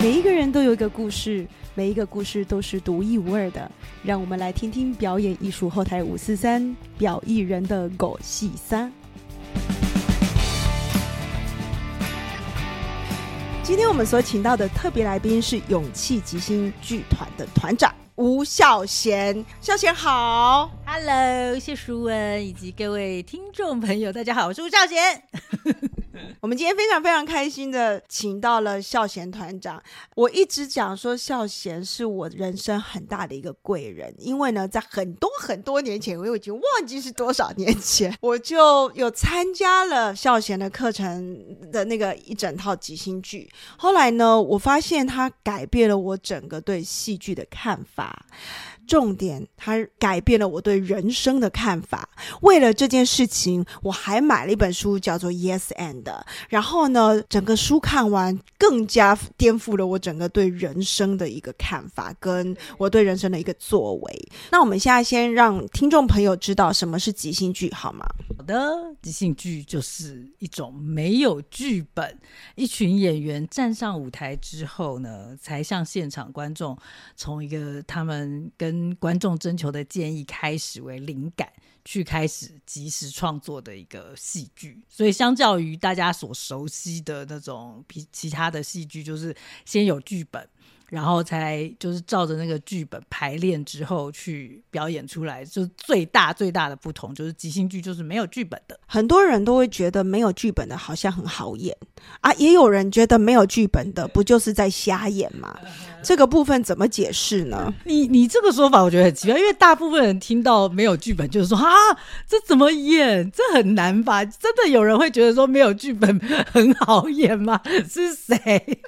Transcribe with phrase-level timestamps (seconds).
[0.00, 1.44] 每一个人都有一个故事，
[1.74, 3.68] 每一个故事都是独一无二的。
[4.04, 8.92] 让我们来听听表演艺术后台五四三表艺人的狗戏三。
[13.64, 20.70] 今天我们所请到的特别来宾是勇气即兴剧团的团长吴孝贤，孝贤好。
[20.86, 25.24] Hello，谢淑文以及各位听众朋友，大家好，我是吴孝贤。
[26.40, 29.82] 我们今天非常非常开心的请到了孝贤团长。
[30.14, 41.38] 我一直讲说孝贤是我人生很大的一个贵人，因为呢，在很多很多年前，我已经忘记是多少年前， 我就有参加了孝贤的课程
[41.70, 43.50] 的那个一整套即兴剧。
[43.76, 48.26] 后来呢，我发现他改变了我整个对戏剧的看法。
[48.88, 52.08] 重点，它改变了我对人生的看法。
[52.40, 56.02] 为了这件事情，我还买了一本书，叫做《Yes and》。
[56.48, 64.28] 然后呢，整个书看完，更加颠覆了我整个对人生的一个看法，跟我对人生的一个作为。
[64.50, 68.06] 那我们现在先让听众朋友知道什么是即兴剧，好吗？
[68.38, 68.56] 好的，
[69.02, 72.18] 即兴剧就是一种没有剧本，
[72.54, 76.76] 一群演员站上舞台之后呢，才向现场观众
[77.14, 81.52] 从一个他们跟观众征求的建议开始为灵感，
[81.84, 84.82] 去开始及时创作的一个戏剧。
[84.88, 89.34] 所以，相较于大家所熟悉的那种比其他的戏剧，就是
[89.64, 90.48] 先有剧本。
[90.88, 98.78] 然后才就是照着那个剧本排练之后去表演出来，就最大最大的不同就是即兴剧就是没有剧本的。
[98.86, 101.76] 很多人都会觉得没有剧本的好像很好演
[102.20, 105.58] 啊，也有人觉得没有剧本的不就是在瞎演吗？
[106.02, 107.74] 这个部分怎么解释呢？
[107.84, 111.74] 你你这个说法我觉得很奇怪，因为大部分人听到没有剧本就是说啊，
[112.26, 113.30] 这怎么演？
[113.32, 114.24] 这很难吧？
[114.24, 116.18] 真的有人会觉得说没有剧本
[116.50, 117.60] 很好演吗？
[117.88, 118.80] 是谁？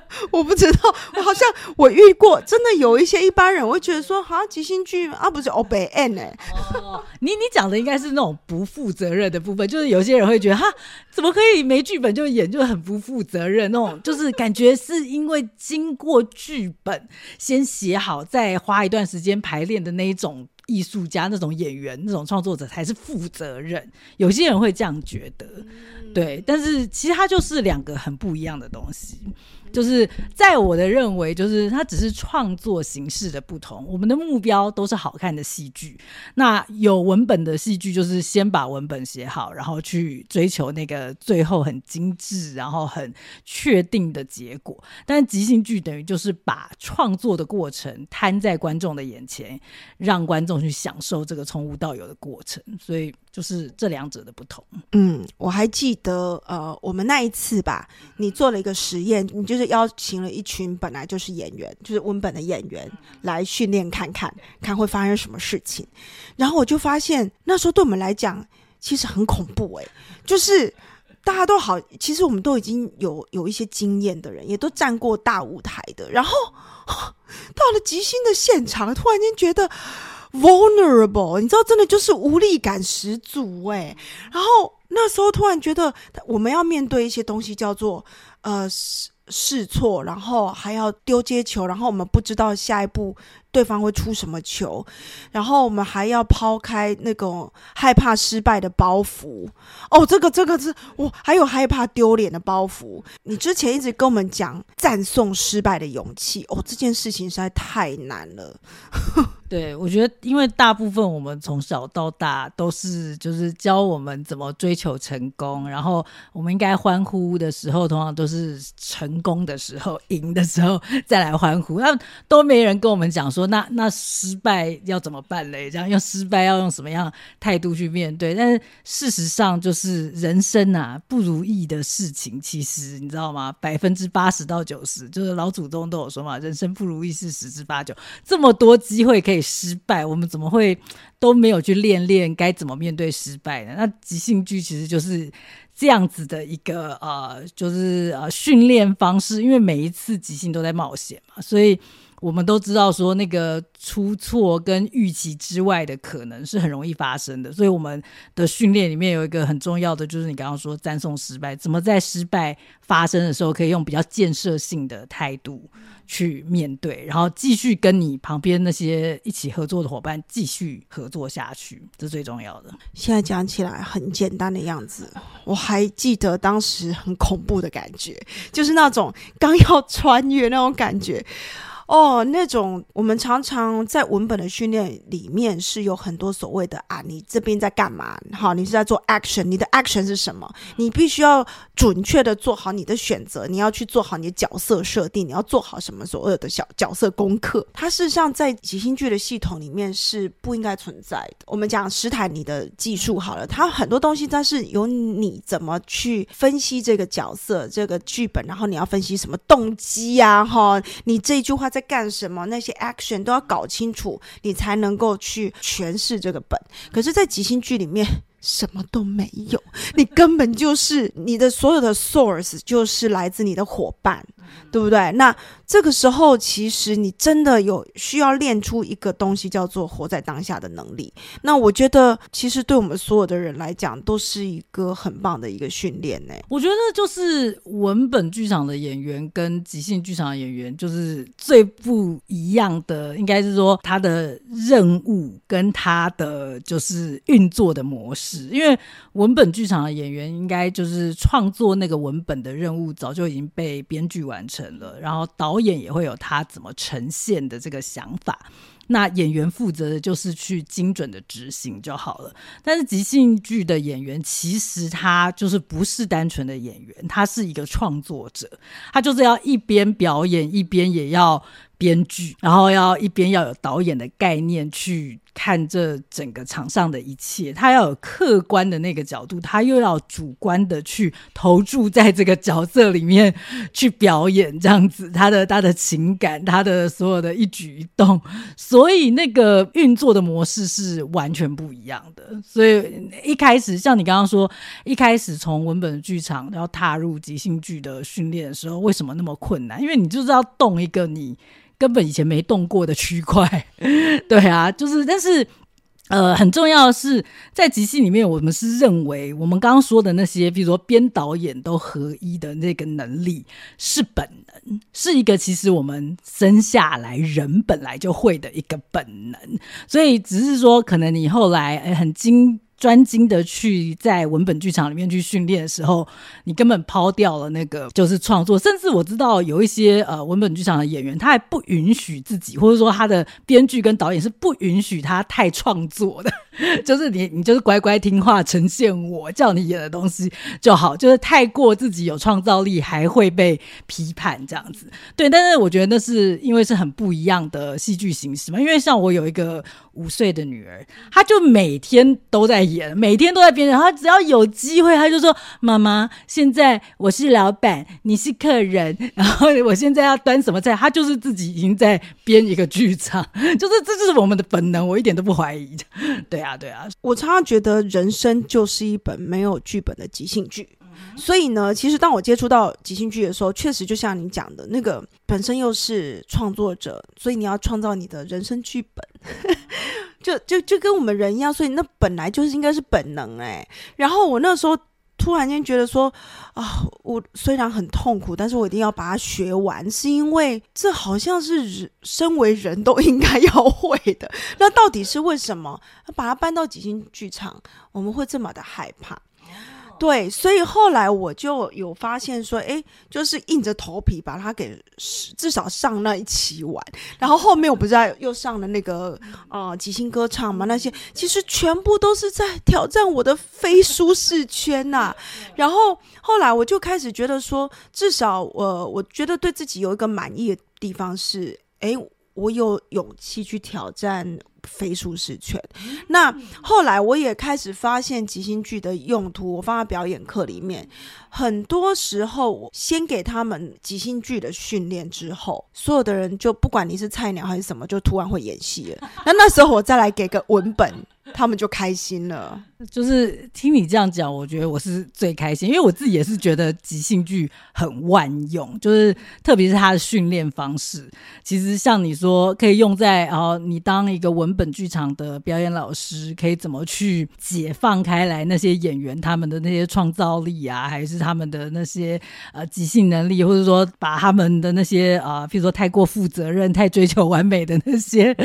[0.30, 6.36] 我不知道，我好像我遇过，真的有一些一般人会觉得说，好像即兴剧啊，不是 O 北 N 哎，
[6.74, 10.64] 哦， 你你讲的应该是那种不负责任的部分，就是有些人会觉得哈，
[11.10, 17.08] 怎么可以没剧本就演，就很不负责任那种，就是感觉是因为经过剧本
[17.38, 20.48] 先写好，再花一段时间排练的那一种。
[20.68, 25.46] 艺术家那种演员、那种创作者才是负责任，有些人会这样觉得，
[26.12, 26.42] 对。
[26.44, 29.20] 但是其实它就是两个很不一样的东西。
[29.76, 33.84] 就是在我的认为，就是它只是创作形式的不同。
[33.86, 35.98] 我们的目标都是好看的戏剧。
[36.36, 43.12] 那有文本的戏剧，就是先把文本写好，然后去追求那个最后很精致，然后很
[43.44, 44.82] 确定的结果。
[45.04, 49.60] 但即兴剧等于就是把创作的过程摊在观众的眼前，
[49.98, 52.62] 让观众去享受这个从无到有的过程。
[52.80, 54.64] 所以就是这两者的不同。
[54.92, 57.86] 嗯，我还记得，呃，我们那一次吧，
[58.16, 65.86] 你做了一个实验，你就是邀请了一群本来就是演员，就是文本的演员来训练看看，看会发生什么事情。
[66.34, 68.42] 然后我就发现，那时候对我们来讲
[68.80, 69.86] 其实很恐怖诶、
[70.24, 70.72] 就是
[71.22, 76.32] 大家都好，其实我们都已经有有一些经验的人，也都站过大舞台的，然后
[77.54, 79.70] 到了即兴的现场，突然间觉得。
[80.40, 83.96] vulnerable，你知道，真的就是无力感十足哎。
[84.32, 85.92] 然后那时候突然觉得，
[86.26, 88.04] 我们要面对一些东西，叫做
[88.42, 93.16] 呃试试错，然后还要丢接球，然后我们不知道下一步
[93.56, 94.84] 对方会出什么球，
[95.32, 99.48] 然后我们还要抛开那种害怕失败的包袱。
[99.90, 103.02] 哦，这个这个是我还有害怕丢脸的包袱。
[103.22, 108.54] 你之前一直跟我们讲赞颂失败的勇气，哦，这件事情实在太难了。
[109.48, 121.96] 对，我觉得，因为大部分我们从小到大都是就是教我们怎么追求成功，然后我们应该欢呼的时候，通常都是成功的时候、赢的时候再来欢呼，那
[122.26, 125.70] 都没人跟我们讲说，那那失败要怎么办嘞？
[125.70, 128.34] 这样用失败要用什么样态度去面对？
[128.34, 133.50] 但是事实上，就是人生啊，不如意的事情，其实你知道吗？
[133.60, 139.42] 百分之八十到九十，就是老祖宗都有说嘛，人生不如意事十之八九，这么多机会可以。
[139.46, 140.76] 失败，我们怎么会
[141.20, 143.74] 都没有去练练该怎么面对失败呢？
[143.76, 145.30] 那即兴剧其实就是
[145.72, 151.78] 这样子的一个呃，就是呃训练方式，因为每一次即兴都在冒险嘛，所以
[152.20, 158.02] 我们都知道说那个出错跟预期之外的可能是很容易发生的，所以我们
[158.34, 165.68] 的训练里面有一个很重要的，就是你刚刚说赞颂失败，怎么在失败发生的时候可以用比较建设性的态度。
[166.08, 172.72] 去面对，然后继续跟你旁边那些一起合作的伙伴继续合作下去，这最重要的。
[172.94, 175.12] 现在讲起来很简单的样子，
[175.44, 178.16] 我还记得当时很恐怖的感觉，
[178.52, 181.26] 就是那种刚要穿越那种感觉。
[181.86, 188.18] 哦，那种我们常常在文本的训练里面是有很多所谓的啊，你这边在干嘛？
[188.32, 190.52] 好，你是在做 action，你的 action 是什么？
[190.76, 191.46] 你必须要
[191.76, 197.64] 准确的做好你的选择，你要去做好你的角色设定，你要做好什么所有的小角色功课。
[197.72, 201.46] 它事实上在即兴剧的系统里面是不应该存在的。
[201.46, 210.44] 我们讲史坦尼的技术好了，它很多东西它是由你怎么去分析这个角色、这个剧本，然后你要分析什么动机呀？
[210.44, 211.70] 哈，你这句话。
[211.76, 212.46] 在干什么？
[212.46, 216.58] 那些 action 都要搞清楚，你才能够去诠释这个本。
[216.90, 218.06] 可是，在即兴剧里面。
[218.42, 219.60] 什么都没有，
[219.96, 224.24] 你根本就是你的所有的 source 就是来自你的伙伴，
[224.70, 225.12] 对不对？
[225.12, 225.34] 那
[225.66, 231.12] 这个时候，其实你真的有需要练出一个东西，叫做活在当下的能力。
[231.42, 236.34] 那我觉得，其实对我们所有的人来讲，都是一个很棒的一个训练呢。
[236.48, 244.38] 我觉得，就是文本剧场的演员跟即兴剧场的演员，就是最不一样的，应该是说他的
[244.68, 248.48] 任务跟他的就是运作的模式。
[248.50, 248.78] 因为
[249.12, 258.38] 文本剧场的演员应该就是创作那个文本的任务早就已经被编剧完完成了，然后导演也会有他怎么呈现的这个想法，
[258.88, 262.34] 那演员负责的就是去精准的执行就好了。
[262.62, 268.58] 但是即兴剧的演员其实他就是不是单纯的演员，他是一个创作者，
[268.92, 271.42] 他就是要一边表演一边也要
[271.78, 275.20] 编剧，然后要一边要有导演的概念去。
[275.38, 283.34] 看这整个场上的一切，他要有客观的那个角度，他又要主观的去投注在这个角色里面
[283.70, 288.18] 去表演，这样子，他的他的情感，他的所有的一举一动，
[288.56, 292.40] 所以那个运作的模式是完全不一样的。
[292.42, 294.50] 所以一开始，像你刚刚说，
[294.84, 299.82] 一开始从文本剧场要踏入即兴剧的训练的时候，为什么那么困难？
[299.82, 301.36] 因为你就是要动一个你。
[301.78, 303.66] 根本以前没动过的区块，
[304.28, 305.46] 对啊，就是，但是，
[306.08, 313.44] 呃，很重要的是，在即兴里面，我们是认为我们刚刚说的那些，比如说编导演都合一的那个能力
[313.76, 319.40] 是本能，是一个其实我们生下来人本来就会的一个本能，
[319.86, 322.60] 所以只是说，可能你后来很精。
[322.76, 326.06] 专精的去在文本剧场里面去训练的时候，
[326.44, 328.58] 你根本抛掉了那个就是创作。
[328.58, 336.30] 甚至我知道有一些呃文本剧场的演员，他还不允许自己，或者说他的编剧跟导演是不允许他太创作的。
[336.84, 340.30] 就是你你就是乖乖听话呈现我叫你演的东西
[340.60, 340.96] 就好。
[340.96, 344.86] 就是太过自己有创造力，还会被批判这样子。
[345.14, 348.60] 对，但是我觉得那是因为是很不一样的戏剧形式嘛。
[348.60, 349.62] 因为像我有一个
[349.92, 352.65] 五岁的女儿，她就每天都在。
[352.74, 363.26] 演每天都在编，然后只要有机会，他就说：“妈妈，现在我是老板，你是客人，然后我现在要端什么菜？”他就是自己已经在编一个剧场，
[363.58, 365.76] 就是这就是我们的本能，我一点都不怀疑。
[366.28, 370.68] 对啊，对啊，我常常觉得人生就是一本没有剧本的即兴剧。
[371.16, 379.06] 所以呢，其实当我接触到即兴剧的时候，确实就像你讲的那个，本身又是创作者，所以你要创造你的人生剧本。
[380.22, 383.66] 就就就跟我们人一样，所以那本来就是应该是本能哎。
[383.94, 384.76] 然后我那时候
[385.16, 386.12] 突然间觉得说
[386.54, 394.28] 啊，我虽然很痛苦，但是我一定要把它学完，是因为这好像是身为人都应该要会的。
[394.58, 395.80] 那到底是为什么？
[396.16, 397.62] 把它搬到即兴剧场，
[397.92, 399.16] 我们会这么的害怕？
[399.98, 404.78] 对，所以后来我就有发现说，哎，就是硬着头皮把它给
[405.36, 406.84] 至少上那一期完，
[407.18, 415.14] 然后后面我不是又上了那个啊即兴歌唱嘛，那些其实全部都是在挑战我的非舒适圈呐。
[415.56, 421.96] 然后后来我就开始觉得说，至少我我觉得对自己有一个满意的地方是，哎。
[422.36, 425.60] 我有勇气去挑战非舒适圈。
[426.08, 430.88] 那后来我也开始发现即兴剧的用途，我放在表演课里面。
[431.28, 439.08] 很多时候，我先给他们即兴剧的训练之后，所有的人就不管你是菜鸟还是什么，就突然会演戏了。
[439.24, 440.92] 那那时候我再来给个文本，
[441.34, 442.62] 他们就开心了。
[442.90, 451.10] 就是听你这样讲，我觉得我是最开心，因为我自己也是觉得即兴剧很万用，就是特别是它的训练方式。
[451.42, 462.20] 其实像你说，可以用在哦，你当一个文本剧场的表演老师，可以怎么去解放开来那些演员他们的那些创造力啊，还是他们的那些
[462.52, 468.36] 呃即兴能力，或者说把他们的那些啊，譬如说太过负责任、太追求完美的那些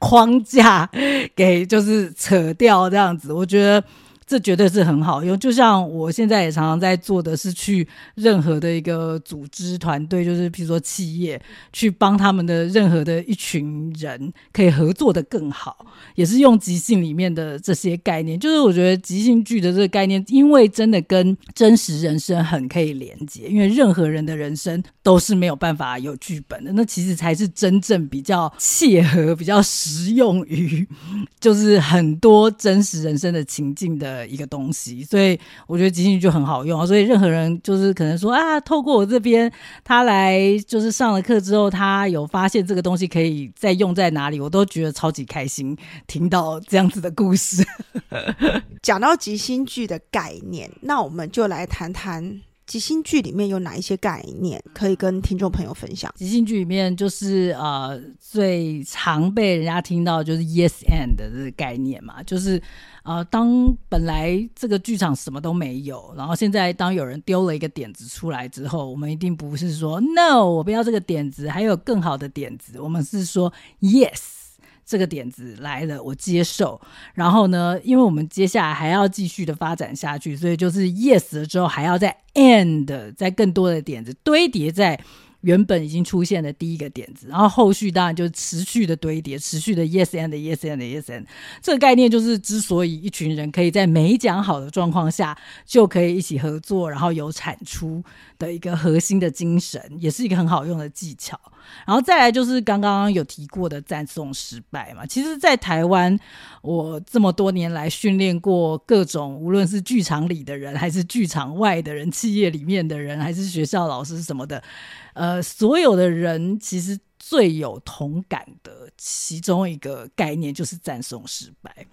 [0.00, 0.90] 框架
[1.36, 3.82] 给就是扯掉这样子，我觉得。
[4.26, 11.40] 这绝对是很好用，就像我现在也常常在做的是去任何的一个组织团队，就是比如说企业，
[11.72, 18.36] 去帮他们的任何的一群人可以合作的更好，也是用即兴里面的这些概念。
[18.36, 30.84] 就是我觉得即兴剧的这个概念，因为真的跟真实人生很可以连接，因为任何人的人生都是没有办法有剧本的，那其实才是真正比较契合、比较实用于
[31.38, 34.15] 就是很多真实人生的情境的。
[34.16, 36.86] 的一个东西，所以我觉得即兴剧就很好用。
[36.86, 39.50] 所以任何人就是可能说啊，透过我这边
[39.84, 45.76] 他来就是上了课之后，他有发现这个东西可以再用在哪里，我都觉得超级开心。
[46.06, 47.64] 听到这样子的故事，
[48.82, 56.12] 讲到即兴剧的概念，那我们就来谈谈即兴剧里面有哪一些概念可以跟听众朋友分享。
[56.16, 62.60] 即兴剧里面就是呃最常被人家听到就是 yes and 的这个概念嘛，就是。
[63.06, 72.80] 呃，当本来这个剧场什么都没有，然后现在当有人丢了一个点子出来之后，我们一定不是说 “no”，我不要这个点子，还有更好的点子。
[72.80, 74.35] 我们是说 “yes”，
[74.86, 76.80] 这个点子来了，我接受。
[77.14, 84.98] 然后呢，因为我们接下来还要继续的发展下去，所以就是 “yes” 了之后，还要再 “and”，在更多的点子堆叠在。
[85.42, 91.24] 原本已经出现的第一个点子，然后后续当然就持续的堆叠，持续的 yes and yes and yes and
[91.62, 98.02] 这个概念就是之所以一群人可以在没讲好的状况下就可以一起合作，然后有产出
[98.38, 101.38] 的一个核心的精神，也是一个很好用的技巧。
[101.86, 106.18] 然后再来就是刚刚有提过的赞颂失败嘛，其实，在台湾
[106.62, 114.62] 我这么多年来训练过各种，无论是剧场里的人，还是剧场外的人，企业里面的人，还是学校老师什么的。
[115.14, 121.86] 呃，所有的人其实最有同感的其中一个概念就是赞颂失败，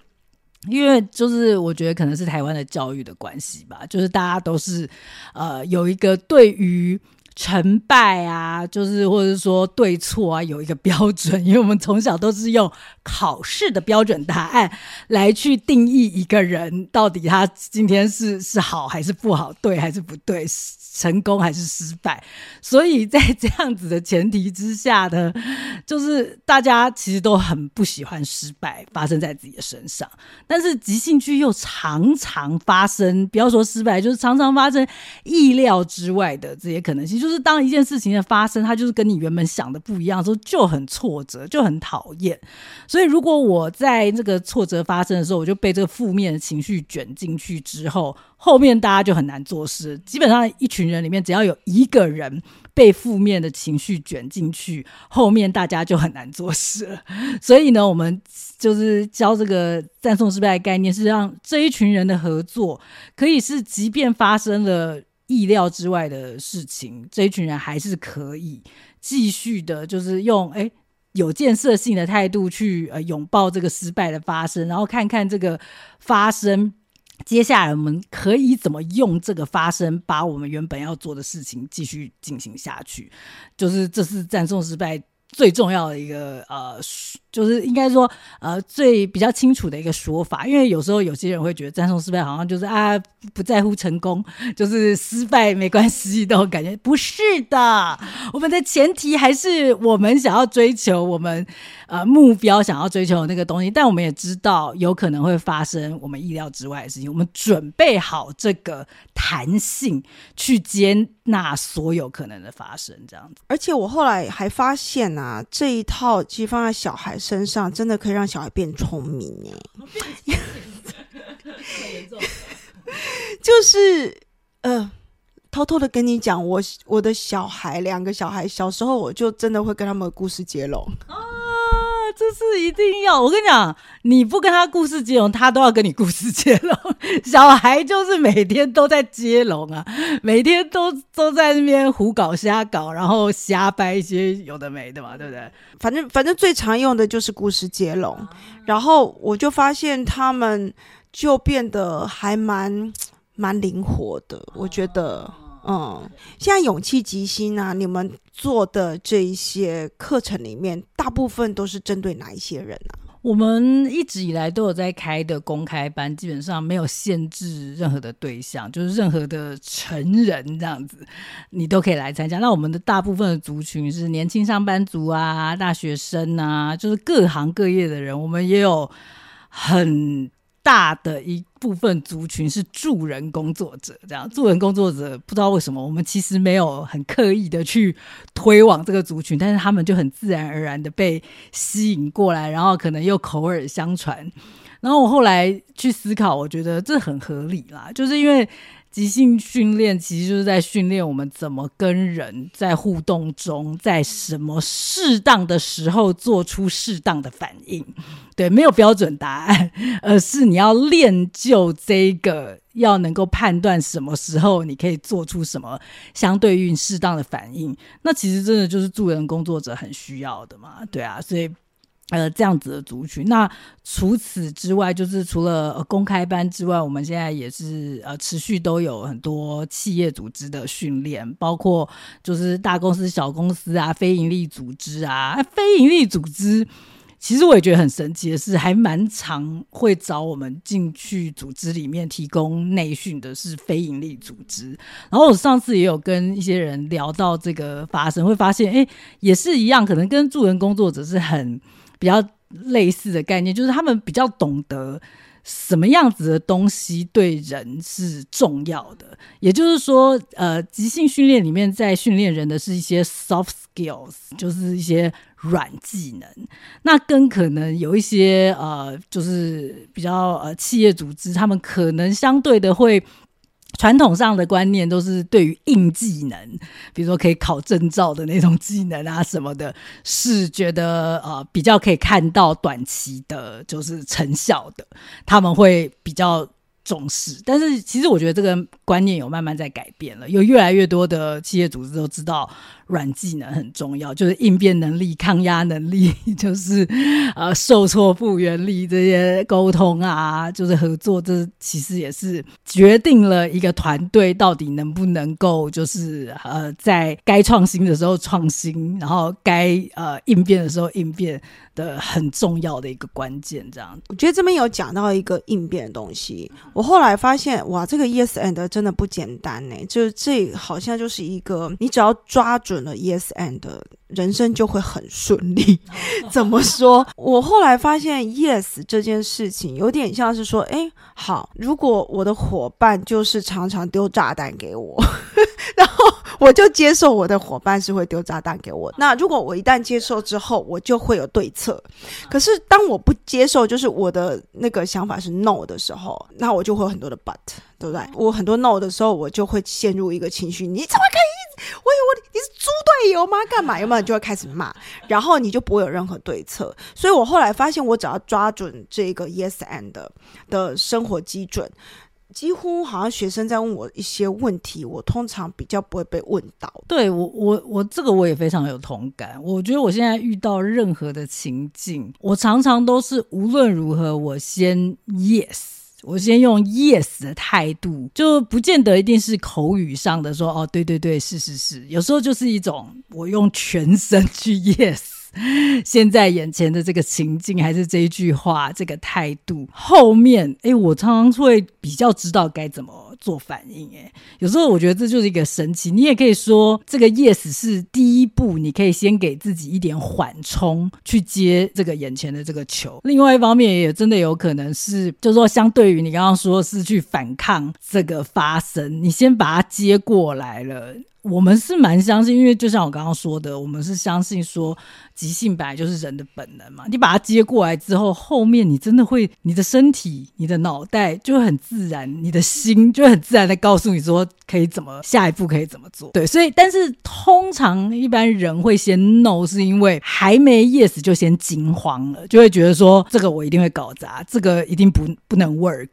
[0.68, 4.89] 因为就是我觉得可能是台湾的教育的关系吧，就是大家都是
[5.34, 7.00] 呃有一个对于。
[7.36, 12.72] 成败啊，就是或者说对错啊，有一个标准，因为我们从小都是用
[13.02, 14.72] 考试的标准答案
[15.08, 20.46] 来去定义一个人到底他今天是是好还是不好，对还是不对，
[20.96, 22.24] 成功还是失败。
[22.62, 25.34] 所以在这样子的前提之下呢，
[25.88, 30.08] 就是大家其实都很不喜欢失败发生在自己的身上，
[30.46, 34.88] 但是即兴剧又常常发生，不要说失败，就是常常发生
[35.24, 37.23] 意料之外的这些可能性。
[37.24, 42.38] 就是当一件事情的发生，它就是跟你原本想的不一样的时候，就很挫折，就很讨厌。
[42.86, 49.98] 所以，如果我在这个挫折发生的时候，我就被这个负面的情绪卷进去之后，后面大家就很难做事。
[50.00, 57.01] 基本上，一群人里面只要有一个人被负面的情绪卷进去，后面大家就很难做事了。
[57.42, 58.22] 所以呢，我们
[58.60, 62.82] 就是教这个赞颂失败的概念，是让这一群人的合作
[63.15, 65.01] 可以是，即便发生了。
[65.34, 68.62] 意料之外的事情，这一群人还是可以
[69.02, 70.70] 继续的，就是用哎
[71.13, 75.60] 有建设性的态度去呃拥抱这个失败的发生，然后看看这个
[76.00, 76.74] 发生，
[77.25, 83.12] 接下来我们可以怎么用这个发生，把我们原本要做的事情继续进行下去。
[83.56, 85.02] 就是这次赞颂失败
[85.34, 86.80] 最重要的一个呃。
[87.34, 88.08] 就是应该说，
[88.40, 92.96] 呃，最比较清楚的一个说法，因为有时候有些人会觉得赞颂失败好像就是啊
[93.34, 94.24] 不在乎成功，
[94.56, 98.00] 就是失败没关系的感觉，不是的。
[98.34, 101.44] 我们的前提还是我们想要追求我们
[101.88, 108.86] 呃目标想要追求的那个东西，但我们也知道有可能会发生我们意料之外的事情，我们准备好这个
[109.16, 110.04] 弹性
[110.36, 113.42] 去接纳所有可能的发生，这样子。
[113.48, 117.18] 而且我后来还发现啊，啊这一套其实放在小孩。
[117.18, 119.34] 身上真的可以让小孩变聪明
[120.27, 120.27] 哎，
[123.42, 124.18] 就是
[124.62, 124.89] 呃，
[125.51, 131.15] 偷偷的跟你讲，我我的小孩两个小孩小时候，我就真的会跟他们的故事接龙哦，
[132.15, 133.22] 这是一定要。
[133.22, 136.77] 我跟你讲，你不跟他故事接龙，他都要跟你故事接龙。
[137.25, 139.86] 小孩就是每天都在接龙啊，
[140.22, 145.51] 每天都都在那边胡搞瞎搞，然后瞎掰一些有的没的嘛，对不对？
[145.79, 148.17] 反正反正最常用的就是故事接龙，
[148.65, 150.74] 然后我就发现他们
[151.12, 152.93] 就变得还蛮
[153.36, 155.32] 蛮灵活的，我觉得。
[155.65, 163.00] 嗯，现在勇气即兴啊，你们做的这一些课程里面，大部分都是针对哪一些人呢？
[163.22, 170.98] 我们一直以来都有在开的公开班，基本上没有限制任何的对象，就是任何的成人这样子，
[171.51, 172.39] 你都可以来参加。
[172.39, 178.91] 那我们的大部分的族群是年轻上班族啊、大学生啊，就是各行各业的人，我们也有
[179.48, 180.29] 很。
[180.65, 187.96] 大的一部分族群是助人工作者，这样助人工作者不知道为什么，我们其实没有很刻意的去
[188.34, 194.29] 推广这个族群，但是他们就很自然而然的被吸引过来，然后可能又口耳相传，
[194.82, 198.46] 然后我后来去思考，我觉得这很合理啦，就是因为。
[198.94, 207.84] 即兴训练其实就是在训练我们怎么跟人在互动中，在什么适当的时候做出适当的反应。
[208.36, 209.72] 对，没有标准答案，
[210.04, 215.80] 而是你要练就这个，要能够判断什么时候你可以做出什么
[216.14, 217.76] 相对应适当的反应。
[218.04, 220.86] 那其实真的就是助人工作者很需要的嘛？
[220.92, 221.50] 对啊，所以。
[222.13, 223.25] 呃，这样子的族群。
[223.25, 223.50] 那
[223.84, 231.89] 除此之外，就是除了公开班之外，我们现在也是呃持续都有很多企业组织的训练，包括
[232.22, 235.41] 就是大公司、小公司啊，非营利组织啊。
[235.55, 236.67] 非营利组织
[237.17, 244.77] 其实我也觉得很神奇的是，还蛮常会找我们进去组织里面提供内训的，是非营利组织。
[245.10, 248.88] 然后我上次也有跟一些人聊到这个发生，会发现哎，
[249.20, 251.60] 也是一样，可能跟助人工作者是很。
[252.00, 255.02] 比较类似的概念，就是他们比较懂得
[255.44, 259.18] 什么样子的东西对人是重要的。
[259.40, 266.30] 也就是说，呃，即兴训练里面在训练人的是一些 soft skills，就是一些软技能。
[266.84, 273.04] 那跟可能有一些呃，就是比较呃企业组织，他们可能相对的会。
[273.77, 276.60] 传统上的观念都是对于硬技能，
[276.94, 284.86] 比如说可以考证照的那种技能啊什么的，是觉得呃比较可以看到短期的，就是成效的，
[285.25, 286.48] 他们会比较
[286.84, 287.42] 重视。
[287.44, 292.50] 但是其实我觉得这个观念有慢慢在改变了，有越来越多的企业组织都知道。
[292.88, 296.88] 软技能很重要，就是应变能力、抗压能力， 就是
[297.36, 311.42] 呃受挫复原力这些沟通啊，就是合作，这其实也是决定了一个团队到底能不能够，就是呃在该创新的时候创新，然后该呃应变的时候应变
[311.75, 313.66] 的很重要的一个关键。
[313.72, 322.83] 这样，我觉得这边有讲到一个应变的东西，我后来发现哇，这个 Yes and 真的不简单呢，就是这好像就是一个你只要抓住准。
[322.83, 323.59] 了 yes and
[324.16, 325.80] 人生就会很顺利。
[326.32, 327.06] 怎么说？
[327.16, 335.02] 我后来发现 yes 这件事情有点像是说，哎，好，如果我的伙伴就是常常丢炸弹给我，
[335.76, 336.06] 然后
[336.40, 338.94] 我就接受我的伙伴是会丢炸弹给我。
[338.98, 341.82] 那如果我一旦接受之后，我就会有对策。
[342.30, 347.34] 可是当我不接受，就是我的那个想法是 no 的时候，那我就会有很多的 but，
[347.78, 348.02] 对不对？
[348.16, 351.32] 我很多 no 的时候，我就会陷入一个情绪，你怎么可以？
[351.76, 352.70] 我以为，你是猪
[353.04, 353.38] 队友吗？
[353.50, 353.80] 干嘛？
[353.80, 354.74] 有没有就会开始骂，
[355.07, 356.75] 然后你就不会有任何对策。
[356.94, 359.92] 所以我后来发现，我只要抓准这个 yes and
[360.50, 361.70] 的生活基准，
[362.33, 366.72] 几乎好像学生在问我一些问题，我通常比较不会被问到。
[366.87, 369.42] 对我，我我这个我也非常有同感。
[369.44, 375.82] 我觉得我现在遇到任何的情境，我常常都是无论如何，我先 yes。
[376.03, 385.00] 我先用 yes 的态度，就不见得一定是口语上的说哦，对对对，是是是，有时候就是一种我用全身去 yes。
[385.83, 393.90] 现在眼前的这个情境，还是这一句话，这个态度，后面，哎，我常常会比较知道该怎么做反应。
[393.96, 395.90] 哎，有时候我觉得这就是一个神奇。
[395.90, 403.00] 你也可以说，这个 yes 是第一步，你可以先给自己一点缓冲，去接这个眼前的这个球。
[403.05, 410.94] 另外一方面，也真的有可能是，就是说，相对于你刚刚说是去反抗这个发生，你先把它接过来了。
[411.24, 414.77] 我们是蛮相信，因为就像我刚刚说的，我们是相信说
[415.16, 416.83] 即兴本来就是人的本能嘛。
[416.90, 426.12] 你把它接过来之后，后面你真的会，你的身体、你的脑袋就会很自然，你的心就会很自然的告诉你说可以怎么下一步可以怎么做。
[426.12, 435.90] 对，所以但是通常一般人会先 no，是因为还没 yes 就先惊慌了，就会觉得说这个我一定会搞砸，这个一定不不能 work。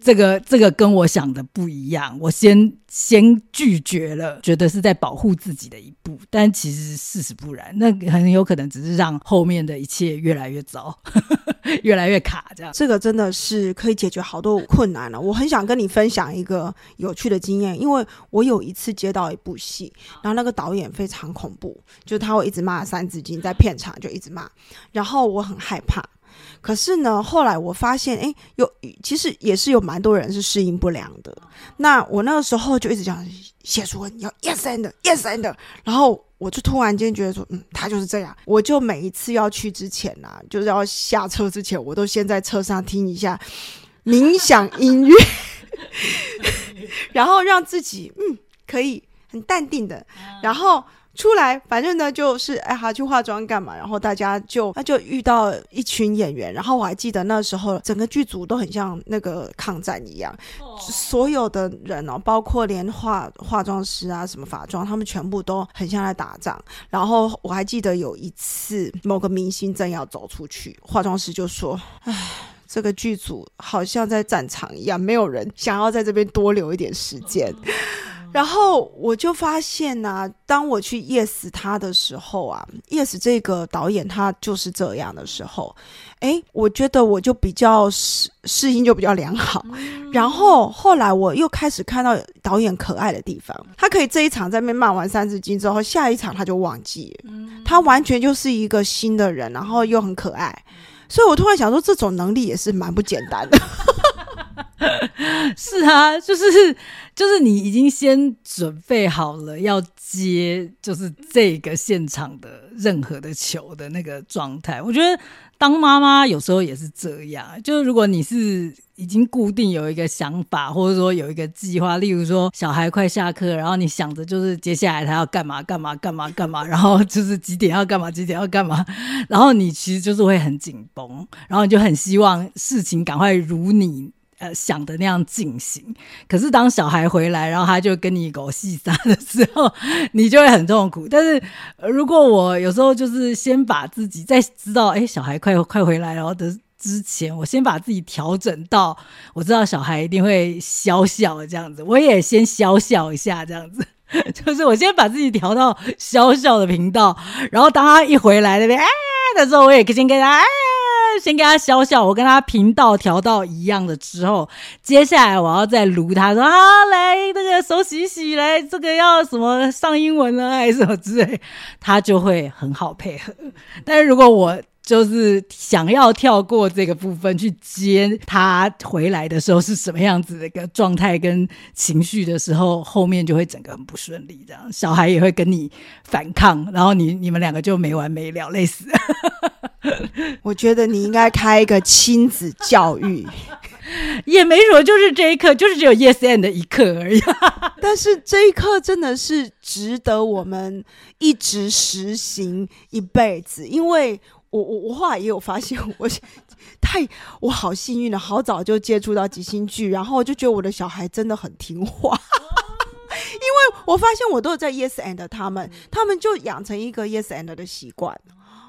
[0.00, 10.96] 这个这个跟我想的不一样，我先先拒绝了，觉得是在保护自己的一步，但其实事实不然，那很有可能只是让后面的一切越来越糟，
[11.82, 12.72] 越来越卡这样。
[12.72, 15.20] 这个真的是可以解决好多困难了。
[15.20, 24.48] 我很想跟你分享一个有趣的经验，因为我有一次接到一部戏，然后那个导演非常恐怖，就是他会一直骂《三字经》，在片场就一直骂，
[24.92, 26.02] 然后我很害怕。
[26.68, 28.70] 可是呢，后来我发现，哎，有
[29.02, 31.34] 其实也是有蛮多人是适应不良的。
[31.78, 33.26] 那我那个时候就一直讲
[33.64, 38.36] 写书文要 yes and yes and，然后我就突然间觉得说，嗯，他就是这样。
[38.44, 43.40] 我就每一次要去之前呐，就是要下车之前，我都先在车上听一下
[44.04, 45.16] 冥想音乐，
[47.12, 50.06] 然后让自己嗯可以很淡定的，
[50.42, 50.84] 然后。
[51.18, 53.76] 出来，反正呢就是哎哈去化妆干嘛？
[53.76, 60.32] 然后大家就他就遇到一群演员，然后我还记得那时候整个剧组都很像那个抗战一样，
[60.80, 66.56] 所有的人哦，包括连化化妆师啊、什么法妆，他们全部都很像在打仗。
[66.88, 72.14] 然后我还记得有一次某个明星正要走出去，化妆师就说：“唉，
[72.68, 77.52] 这个剧组好像在战场一样，没有人想要在这边多留一点时间。”
[78.32, 85.74] 然后我就发现呐，当我去 yes 他的时候啊，yes 这个导演他就是这样的时候，
[86.20, 89.64] 哎，我觉得我就比较适适应就比较良好。
[90.12, 97.18] 然后后来我又开始看到导演可爱的地方，他可以这一场在那边骂完三字经之后，下一场他就忘记，
[97.64, 100.54] 他完全就是一个新的人，然后又很可爱。
[101.08, 103.58] 所以我突然想说，这种能力也是蛮不简单的。
[105.56, 106.44] 是啊，就是
[107.14, 114.80] 就是你已经先准备好了要接，就是这个现场的任何的球的那个状态。
[114.80, 115.20] 我觉得
[115.58, 128.86] 当妈妈有时候也是这样，就是如果你是已经固定有一个想法，或者说有一个计划，例如说小孩快下课，然后你想着就是接下来他要干嘛干嘛干嘛干嘛，然后就是几点要干嘛几点要干嘛，
[129.28, 134.12] 然后你其实就是会很紧绷，然后你就很希望事情赶快如你。
[134.38, 135.82] 呃，想的那样进行，
[136.28, 139.68] 可是当小孩回来，然后他就跟你狗戏撒的时候，
[140.12, 141.08] 你就会很痛苦。
[141.08, 141.42] 但是
[141.88, 148.96] 如果我有时候就是先把自己在知道，哎，小孩快快回来了的之前，我先把自己调整到
[149.34, 153.84] 我知道小孩一定会笑笑这样子，我也先笑笑一下这样子，
[154.32, 157.16] 就是我先把自己调到笑笑的频道，
[157.50, 158.86] 然后当他一回来那边哎
[159.36, 160.44] 的时候，我也先跟他哎。
[161.22, 164.48] 先给他消消，我跟他频道调到一样的之后，
[164.82, 171.40] 接下来我要再撸他说啊，来那个手洗洗，来这个要什么上英文了还是什么之类，
[171.80, 173.32] 他就会很好配合。
[173.84, 185.70] 但是如果我就是想要跳过这个部分去接他回来的时候是什么样子的一个状态跟情绪的时候，后面就会整个很不顺利，这样小孩也会跟你
[186.04, 188.86] 反抗，然后你你们两个就没完没了，累死。
[190.40, 193.26] 我觉得你应该开一个亲子教育，
[194.24, 197.20] 也没什么，就是这一刻，就是只有 yes and 的一刻而已。
[197.82, 200.82] 但是这一刻真的是值得我们
[201.18, 204.18] 一直实行一辈子，因为
[204.50, 206.08] 我我我后来也有发现，我
[206.80, 207.06] 太
[207.40, 212.18] 我好幸运了，好早就接触到即兴剧，然后就觉得我的小孩真的很听话，
[213.10, 218.18] 因为我发现我都有在 yes and 他们，他们就养成一个 yes and 的习惯。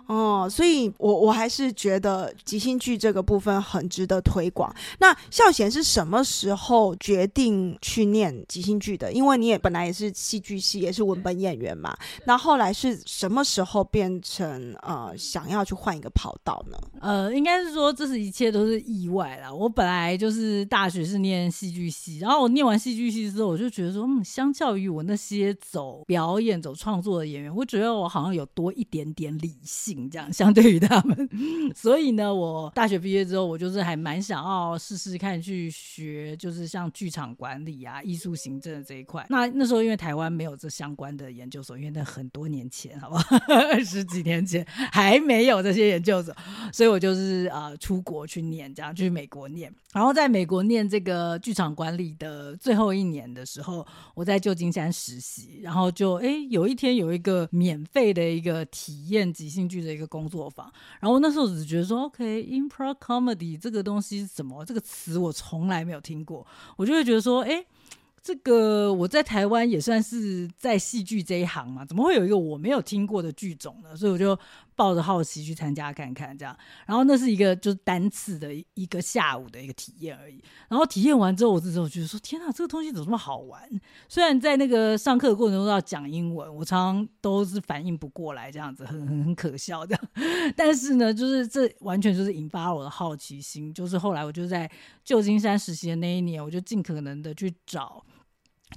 [0.09, 4.75] 哦，所以我我还是觉得即兴剧这个部分很值得推广。
[4.97, 9.13] 那孝贤是什么时候决定去念即兴剧的？
[9.13, 11.95] 因为你也本来也是戏剧系，也是文本演员嘛。
[12.25, 16.77] 那后来是什么时候变成呃想要去换一个跑道呢？
[17.01, 19.53] 呃，应该是说这是一切都是意外啦。
[19.53, 29.98] 我本来就是大学是念戏剧系，然后我念完戏剧系之后，我就觉得说，嗯，相较于我那些走表演、走创作的演员，我觉得我好像有多一点点理性。
[30.07, 31.27] 这样相对于他们，
[31.75, 39.25] 所以呢，我大学毕业之后，我就是还蛮想要试试看去学，就是像剧场管理啊、艺术行政这一块。
[39.29, 43.37] 那那时候因为台湾没有这相关的研究所，因为那很多年前，好不好？
[43.71, 46.35] 二十几年前还没有这些研究所，
[46.71, 49.73] 所以我就是啊出国去念，这样去美国念。
[49.91, 64.63] 然后在美国念这个剧场管理的最后一年的时候，我在旧金山实习，然后就哎有一天有一个免费的一个体验即兴剧的一个工作坊，然后那时候只觉得说，OK，improv comedy 这个东西是什么？
[64.63, 66.45] 这个词我从来没有听过，
[66.77, 67.65] 我就会觉得说，哎。
[68.21, 73.95] 这个我在台湾也算是在戏剧这一行嘛，怎么会有一个我没有听过的剧种呢？
[73.95, 74.37] 所以我就
[74.79, 76.57] 抱着好奇去参加看看，这样。
[76.85, 80.41] 然后那是一个就是单次的一个下午的一个体验而已。
[80.69, 83.61] 然后体验完之后，我这时候觉得说：天啊，这个东西怎么这么好玩？
[84.07, 90.01] 虽然在那个上课的过程中要讲英文，我常常都是反应不过来，这样子很很很可笑这样。
[90.55, 93.73] 但是呢，就是这完全就是引发了我的好奇心。
[93.73, 94.71] 就是后来我就在
[95.03, 98.01] 旧金山实习的那一年，我就尽可能的去找。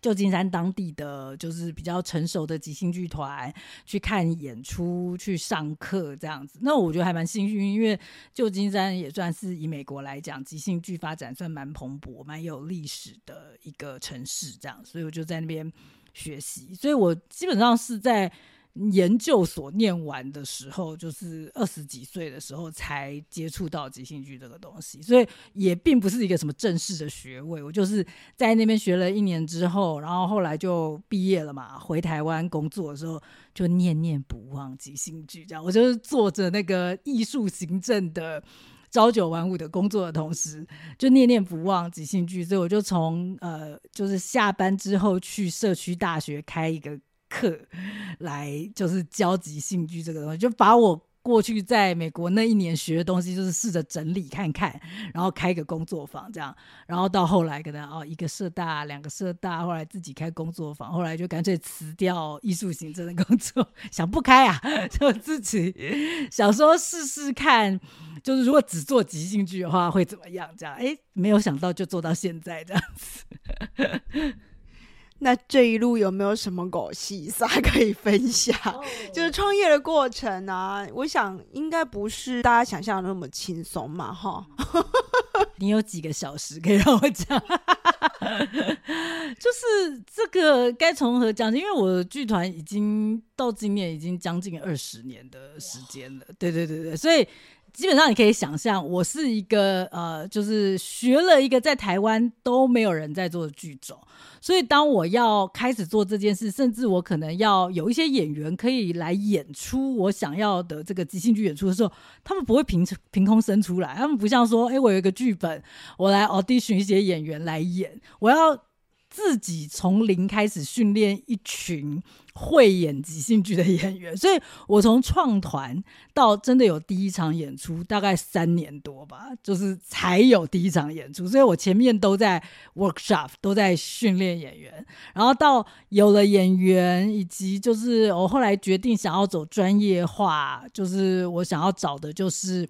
[0.00, 3.52] 旧金山当地的就是比较成熟的即兴剧团
[3.85, 7.98] 去看演出、去上课这样子，那我觉得还蛮幸运，因为
[8.33, 15.70] 旧金山也算是以美国来讲，即兴剧发展算蛮蓬勃、蛮有历史的一个城市，这样，所以我就在那边
[16.14, 18.33] 学习，所以我基本上是在。
[18.75, 27.63] 研究所念完的时候，就是二十几岁的时候才接触到即兴剧这个东西，所以也并不是一个什么正式的学位。
[27.63, 28.03] 我就是
[28.35, 33.21] 在那边学了一年之后，然后后来就毕业了嘛，回台湾工作的时候
[33.53, 38.43] 就念念不忘即兴剧，这样我就是做着那个艺术行政的
[38.91, 46.99] 朝九晚五的工作的同时，就念念不忘即兴剧，所以我就从呃，就是下班之后去社区大学开一个。
[47.33, 47.59] 课
[48.18, 54.79] 来就是教即兴剧这个东西，就把我过去在美国那一年学的东西，就是试着整理看看，
[55.14, 65.73] 然后开个工作坊这样，然后到后来可能哦一个社大两个社大，后来自己开工作坊，后来就干脆辞掉艺术行政的工作， 想不开啊， 就自己
[66.31, 67.79] 想说试试看，
[68.25, 70.51] 就是如果只做即兴剧的话会怎么样？
[70.59, 73.25] 这样哎，没有想到就做到现在这样子。
[75.25, 78.57] 那这一路有没有什么狗戏撒可以分享？
[79.15, 84.45] 就是创业的过程啊，我想应该不是大家想象的那么轻松嘛，哈。
[85.57, 87.41] 你有几个小时可以让我讲？
[89.39, 91.55] 就是这个该从何讲？
[91.57, 97.27] 因为我的剧团已经到今年已经将近二十年的时间了，对对对对，所以。
[97.73, 103.99] 基本上你可以想象，我是一个呃，就是学了一个在台湾都没有人在做的剧种，
[104.41, 111.91] 所以当我要开始做这件事，甚至我可能要有一些演员可以来演出我想要的这个即兴剧演出的时候，
[112.23, 115.63] 他们不会凭凭空生出来，他们不像说，哎，我有一个剧本，
[115.97, 118.65] 我来 audition 一些演员来演，我要。
[119.12, 131.29] 自己从零开始训练一群会演即兴剧的演员，所以我从创团到真的有第一场演出，大概三年多吧，就是才有第一场演出。
[131.29, 132.42] 所以我前面都在
[132.75, 142.66] workshop，都在训练演员，然后到有了演员，以及就是我后来决定想要走专业化，就是我想要找的就是。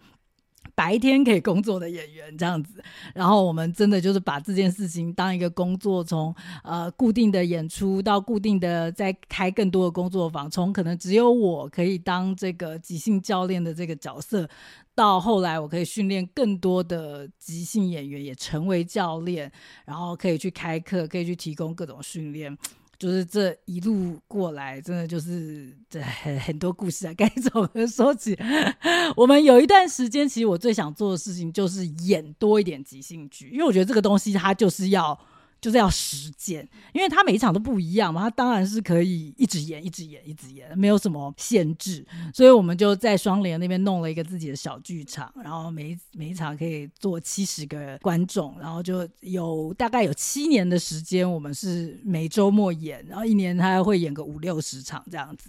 [0.75, 2.83] 白天可以工作的演员这样子，
[3.15, 14.49] 然后我们真的就是把这件事情当一个工作，从呃固定的演出到固定的再开更多的工作坊，从可能只有我可以当这个即兴教练的这个角色，
[14.95, 19.51] 到后来我可以训练更多的即兴演员也成为教练，
[19.85, 22.57] 然后可以去开课，可以去提供各种训练。
[23.03, 28.39] 就是这一路过来，真的就是这很很多故事啊，该从何说起？
[29.17, 35.19] 我们有一段时间，其实我最想做的事情就是演多一点即兴剧，因为我觉得这个东西它就是要。
[35.63, 42.05] 就是要实践，因为他每一场都不一样嘛，他当然是可以一直演、一直演、一直演，没有什么限制。
[42.35, 55.49] 所以我们就在双联那边弄了一个自己的小剧场，然后每每一场可以坐七十个观众，然后就有大概有七年的时间，我们是每周末演，然后一年他会演个五六十场这样子。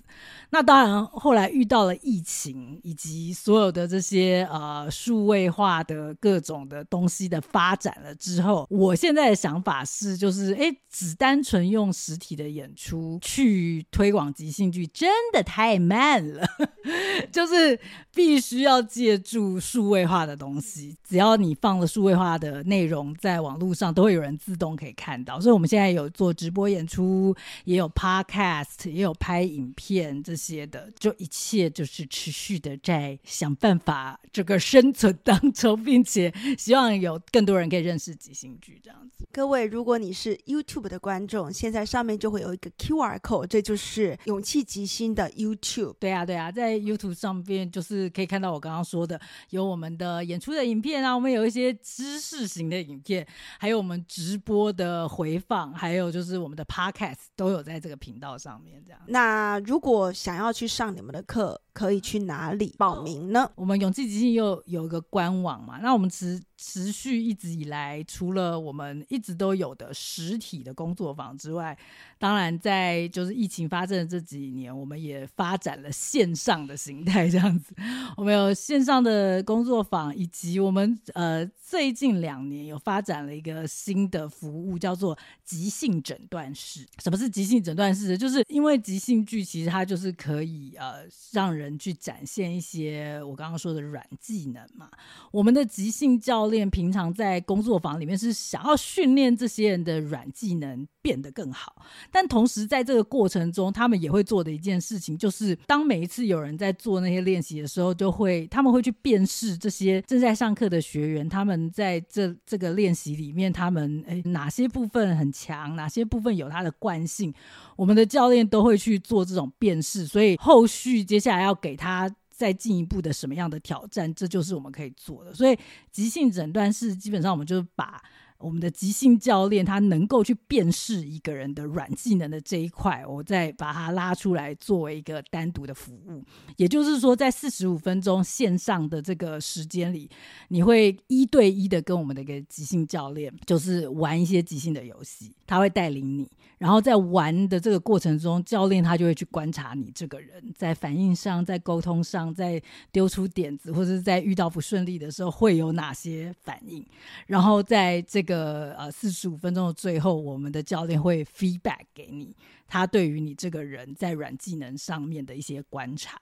[0.52, 10.03] 那当然后来遇到了疫情，以及所有的这些呃数位化的各种的东西的发展了之后，我现在的想法是。
[10.04, 16.46] 是，就是哎，只单纯用实体的演出去推广即兴剧，真的太慢了。
[17.32, 17.80] 就是
[18.13, 25.39] 必须要借助数位化的东西，只要你放了数位化的内容在网络上，都会有人自动可以看到。
[25.39, 39.26] 所以我们现在有做直播演出，也有 podcast，也有拍影片这些的，就一切就是持续的在想办法这个生存当中，并且希望有更多人可以认识即兴剧这样子。
[39.32, 39.92] 各位如果。
[39.93, 45.93] 果你是 YouTube 的观众，现在上面就会有一个 QR code，这就是勇气吉星的 YouTube。
[45.99, 53.27] 对啊，对啊，在 YouTube 上边就是可以看到我刚刚说的，有我们的演出的影片啊，我们有一些知识型的影片，
[53.60, 58.84] 还有我们直播的回放，还有就是我们的 Podcast 都有在这个频道上面。
[58.84, 63.47] 这样，那如果想要去上你们的课，可以去哪里报名呢？
[63.53, 71.78] 我们勇气吉星又有一个官网嘛，那我们持持续一直以来，除了我们一直都有的实体的工作坊之外，
[72.17, 77.76] 当然在就是疫情发生的这几年，我们也发展了线上的形态，这样子，
[78.15, 86.88] 我们有线上的工作坊，以及我们呃最近两年有发展了一个新的服务，叫做即兴诊断室。
[87.04, 88.17] 什么是即兴诊断室？
[88.17, 94.89] 就是因为即兴剧其实它就是可以呃让人去展现一些我刚刚说的软技能嘛。
[95.30, 101.76] 我们的即兴教练平常在工作坊里面是想要训练这些人的软技能变得更好，
[102.10, 117.34] 但同时在这个过程中，他们也会做的一件事情，就是当每一次有人在做那些练习的时候，就会他们会去辨识这些正在上课的学员，他们在这这个练习里面，他们诶哪些部分很强，哪些部分有他的惯性，
[117.76, 122.13] 我们的教练都会去做这种辨识，所以后续接下来要给他。
[122.36, 125.34] 再进一步的什么样的挑战，这就是我们可以做的。
[125.34, 125.58] 所以，
[125.91, 128.02] 急性诊断是基本上我们就是把
[128.43, 136.21] 我们的即兴教练他能够去辨识一个人的软技能的这一块，我再把它拉出来作为一个单独的服务。
[136.58, 140.10] 也就是说，在四十五分钟线上的这个时间里，
[140.49, 146.29] 你会一对一的跟我们的一个即兴教练，就是玩一些即兴的游戏，他会带领你。
[146.60, 156.86] 然后在玩的这个过程中，教练他就会去观察你这个人，在反应上、在沟通上、在丢出点子或者是在遇到不顺利的时候会有哪些反应。
[157.27, 162.36] 然后在这个呃四十五分钟的最后，我们的教练会 feedback 给你，
[162.67, 166.19] 他对于你这个人在软技能上面的一些观察。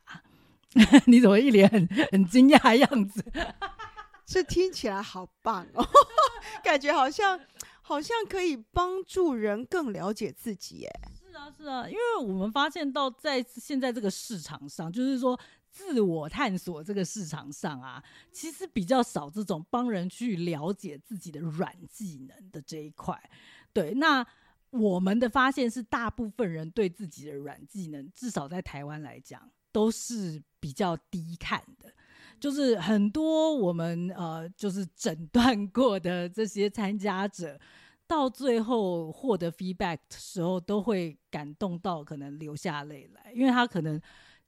[1.07, 3.23] 你怎么一脸很很惊讶的样子？
[4.25, 5.85] 这听起来好棒哦，
[6.63, 7.39] 感觉好像。
[7.83, 10.89] 好像可以帮助人更了解自己，耶。
[11.19, 15.37] 是啊，是啊，因为我们发现到在现在这个市场上，就是说
[15.71, 23.17] 自我探索这个市场上啊，其实比较少这种帮人去了解自己的软技能的这一块。
[23.73, 24.25] 对，那
[24.69, 31.91] 我们的发现是，大部分人对自己的软技能，至少在台湾来讲，都是比较低看的。
[32.39, 37.59] 就是很多我们呃，就是诊断过的这些参加者，
[38.07, 44.01] 到最后获得 feedback 的时候，都会感动到可能流下泪来，因为他可能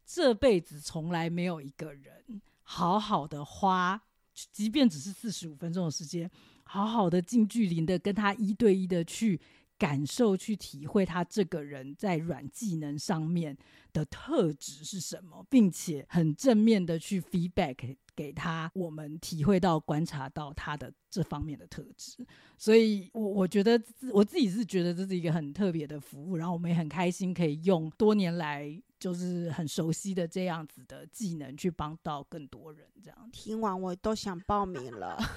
[0.05, 4.01] 这辈子从来没有一个人好好的花，
[4.51, 6.29] 即便只是四十五分钟的时间，
[6.63, 9.39] 好好的近距离的跟他一对一的去。
[9.83, 13.57] 感受去体会他这个人在软技能上面
[13.91, 22.25] 的特质是什么，并且很正面的去 feedback 给他，我们体会到、观察到他的这方面的特质。
[22.57, 23.77] 所以，我我觉得
[24.13, 32.87] 我自己是觉得这是一个很特别的服务，然后我们也很开心可以用多年来就是很熟悉的这样子的技能去帮到更多人。
[33.03, 35.17] 这样听完我都想报名了。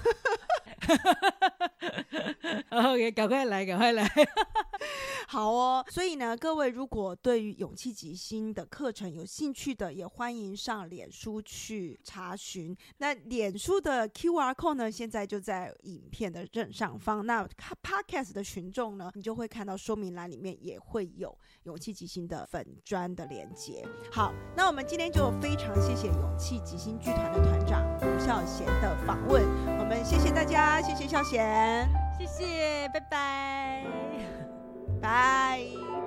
[2.69, 4.07] OK，赶快来，赶快来。
[5.29, 12.75] 好哦，所以呢，各位如果对于勇气即兴的课程有兴趣的，也欢迎上脸书去查询。
[12.99, 17.25] 那脸书的 QR code 呢，现在就在影片的正上方。
[17.25, 17.45] 那
[17.83, 23.85] Podcast 的群众呢，你就会看到说明栏里面也会有勇气即兴的粉砖的连接。
[24.09, 29.43] 好，那我们今天就非常谢谢勇气即兴剧团的团长吴孝贤的访问。
[29.77, 33.83] 我们谢谢大家，谢谢孝贤，谢谢，拜拜。
[35.01, 36.06] Bye.